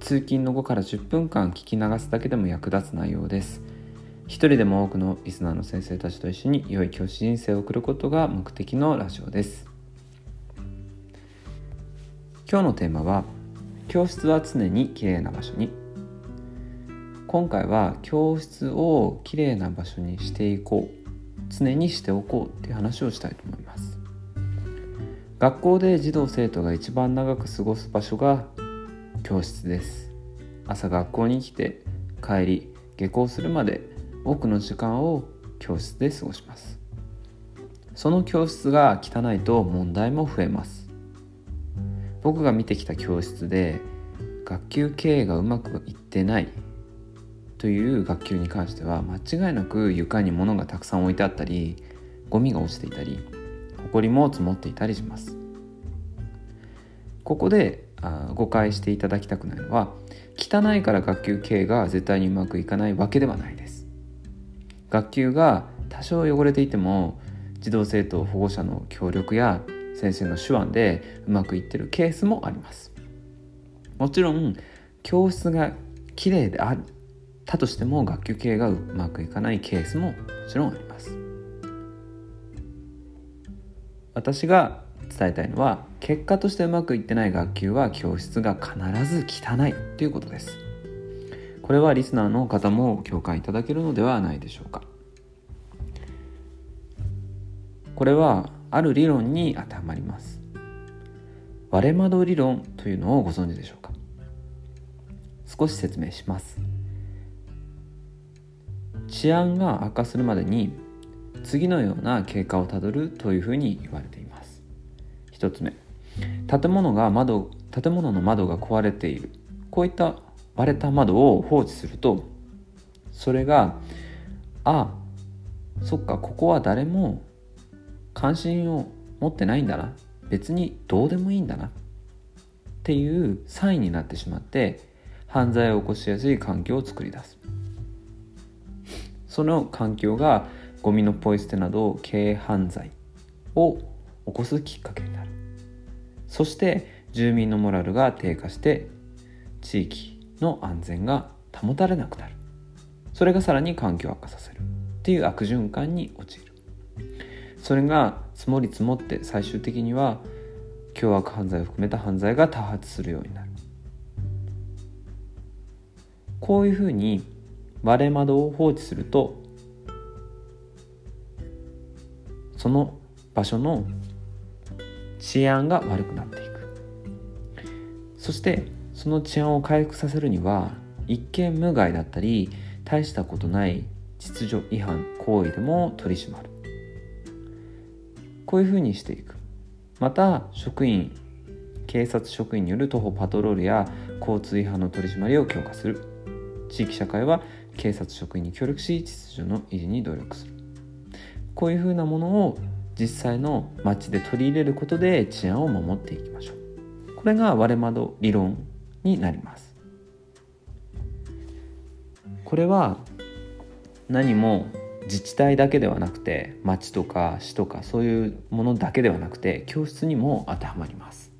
[0.00, 3.60] 通勤の後から10分間聞き流すだけでも役立つ内容です。
[4.26, 9.66] 一人でも多くのリスナーの先生たちと一緒に良い教師人生を送ることが目的のラジオです。
[12.50, 13.24] 今日のテーマは
[13.88, 15.70] 教室は常にきれいな場所に。
[17.26, 21.06] 今回は教室をきれいな場所にしていこう。
[21.48, 23.98] 常にしておこうっていう話をしたいと思います。
[25.38, 28.46] 学校で児童生徒が一番長く過ごす場所が
[29.26, 30.12] 教室です。
[30.68, 31.82] 朝学校に来て
[32.22, 33.80] 帰り下校するまで
[34.24, 35.24] 多くの時間を
[35.58, 36.78] 教室で過ごします。
[37.96, 40.88] その教室が汚いと問題も増えます。
[42.22, 43.80] 僕が見てきた教室で
[44.44, 46.48] 学級経営がうまくいってない
[47.58, 51.82] という学級に関しては間違いなく床に物がたくさん置いてあったり
[52.30, 53.18] ゴミが落ちていたり
[53.92, 55.36] 埃も積もっていたりします。
[57.24, 57.85] ここで
[58.34, 59.92] 誤解していただきたくないのは
[60.38, 63.86] 汚いから学級経営が絶対にうまくいかないわけではないです。
[64.90, 67.20] 学級が多少汚れていても
[67.58, 69.62] 児童生徒保護者の協力や
[69.94, 72.92] 先生の手腕でうまくいってるケースもあります。
[73.98, 74.56] もちろん
[75.02, 75.72] 教室が
[76.14, 76.78] きれいであっ
[77.46, 80.14] たとしても学級経営がうまくいかないケースもも
[80.48, 81.16] ちろんあります。
[84.12, 90.58] 私が伝えたいのは結果としてうまくいってない学級は教室が必ず汚いということです。
[91.62, 94.82] これはリスナーの方も共感いただけるのではないでしょうか。
[97.94, 100.40] これはある理論に当てはまります。
[101.70, 103.90] 割れ窓理論というのをご存知でしょうか。
[105.46, 106.58] 少し説明します。
[109.08, 110.72] 治安が悪化するまでに
[111.42, 114.55] 次のような経過をたどるというふうに言われています。
[115.38, 115.74] 1つ目。
[116.46, 119.30] 建物が窓建物の窓が壊れている。
[119.70, 120.16] こういった
[120.54, 122.24] 割れた窓を放置すると
[123.12, 123.76] それが
[124.64, 124.94] あ
[125.82, 127.22] そっかここは誰も
[128.14, 128.88] 関心を
[129.20, 129.92] 持ってないんだな。
[130.28, 131.66] 別にどうでもいいんだな。
[131.66, 131.70] っ
[132.82, 134.80] ていうサインになってしまって
[135.26, 137.38] 犯罪を起こしやすい環境を作り出す。
[139.28, 140.46] その環境が
[140.82, 142.90] ゴミのポイ捨てなど軽犯罪
[143.54, 143.82] を起
[144.24, 145.25] こすきっかけになる。
[146.28, 148.88] そして住民のモラルが低下して
[149.60, 152.34] 地域の安全が保たれなくなる。
[153.12, 154.60] それがさらに環境悪化させる。
[154.60, 154.62] っ
[155.02, 156.52] ていう悪循環に陥る。
[157.62, 160.20] それが積もり積もって最終的には
[160.94, 163.50] 凶悪犯罪を含めた犯罪が多発するようになる。
[166.40, 167.24] こういうふうに
[167.82, 169.42] 割れ窓を放置すると
[172.56, 172.98] その
[173.34, 173.84] 場所の
[175.26, 176.56] 治安が悪くなっていく。
[178.16, 180.70] そしてその治安を回復させるには
[181.08, 182.48] 一見無害だったり
[182.84, 183.84] 大したことない
[184.20, 186.50] 秩序違反行為でも取り締まる。
[188.46, 189.34] こういうふうにしていく。
[189.98, 191.10] また職員
[191.88, 193.88] 警察職員による徒歩パトロールや
[194.20, 196.04] 交通違反の取り締まりを強化する。
[196.70, 197.42] 地域社会は
[197.76, 200.52] 警察職員に協力し秩序の維持に努力する。
[201.56, 202.58] こういうふうなものを
[202.98, 207.14] 実際の街で取り入れることで治安を守っていきましょう。
[207.16, 208.66] これが割れ窓理論
[209.02, 209.76] になります。
[212.44, 212.98] これは
[214.08, 214.66] 何も
[215.02, 221.32] 自治体だけではなくて町とか市とかそういうものだけではなくて教室にも当てはまります。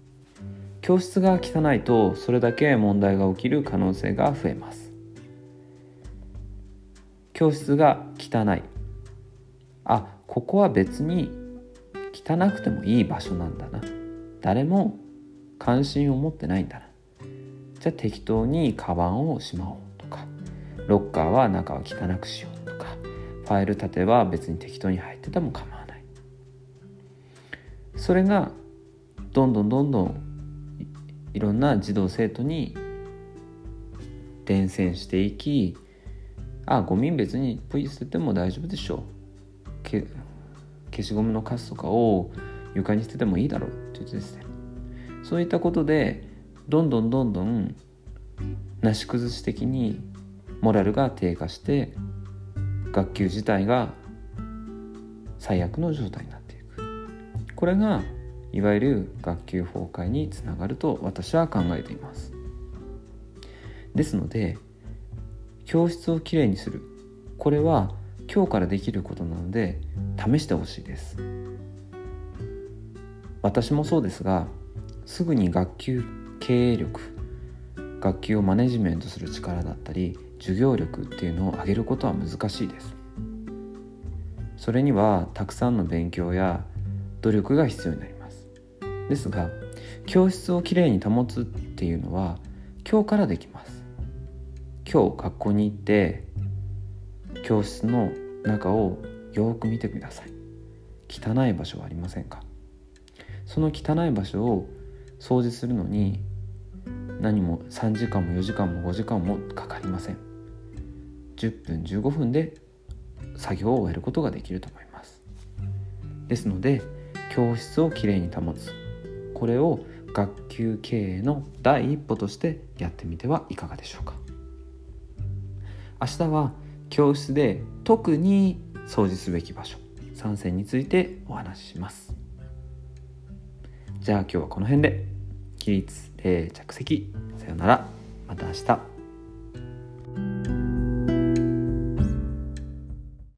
[0.83, 4.93] 教室が汚いとそれだけ問題が起きる可能性が増えます。
[7.33, 8.63] 教室が汚い。
[9.85, 11.46] あここは別に
[12.29, 13.81] 汚くてもいい場所なんだな。
[14.41, 14.99] 誰も
[15.61, 16.87] 関心を持ってないんだな。
[17.79, 20.27] じゃあ適当にカバンをしまおうとか。
[20.89, 22.87] ロッカーは中は汚くしようとか。
[23.45, 26.03] ファイル立ては別に適当に入ってても構わない。
[27.95, 28.51] それが
[29.33, 30.23] どんどんどんどん
[31.33, 32.75] いろんな児童生徒に
[34.45, 35.77] 伝染していき
[36.67, 39.05] あゴミ別にポイ捨てても大丈夫でしょ
[39.85, 40.26] う。
[40.91, 42.31] 消しゴムのカスとかを
[42.75, 44.45] 床に捨ててもいいだろうって言ってですね。
[45.23, 46.29] そういったことで
[46.69, 47.75] どんどんどんどん
[48.81, 50.01] なし崩し的に
[50.61, 51.93] モラルが低下して
[52.93, 53.93] 学級自体が
[55.39, 57.09] 最悪の状態になっていく。
[57.55, 58.03] これが
[58.53, 62.33] いわゆる学級崩壊につながると私は考えています。
[63.95, 64.59] ですので
[65.65, 66.83] 教室をきれいにする。
[67.39, 67.95] これは
[68.33, 69.81] 今日からできることなので
[70.17, 71.17] 試してほしいです。
[73.43, 74.49] 私もそうですが
[75.05, 76.05] すぐに学級
[76.41, 77.01] 経営力
[78.01, 82.95] 学級をマネジメントする力だったり授業力っていうのを上げることは難しいです。
[84.57, 86.65] それにはたくさんの勉強や
[87.21, 88.49] 努力が必要になります。
[89.09, 89.51] ですが
[90.07, 92.39] 教室をきれいに保つっていうのは
[92.89, 93.85] 今日からできます。
[94.91, 96.25] 今日学校に行って
[97.43, 98.11] 教室の
[98.45, 98.99] 中を
[99.37, 100.33] よく見てください。
[101.09, 102.43] 汚い場所はありませんか？
[103.45, 104.67] その汚い場所を
[105.21, 106.21] 掃除するのに
[107.21, 110.19] 何も3時間も4時間も5時間もかかりません。
[111.37, 112.55] 10分15分で
[113.37, 115.23] 作業を終えることができると思います。
[116.29, 116.83] ですので
[117.35, 118.73] 教室をきれいに保つ。
[119.35, 119.81] これを
[120.15, 124.15] 学級経営の第一歩としてやってみてはいかがでしょうか？
[126.01, 126.53] 明日は
[126.89, 129.79] 教室で特に掃除すべき場所。
[130.15, 132.15] 3選についてお話しします。
[134.01, 135.05] じゃあ今日はこの辺で。
[135.59, 137.13] 起立礼着席。
[137.39, 137.89] さよなら。
[138.29, 138.96] また明日。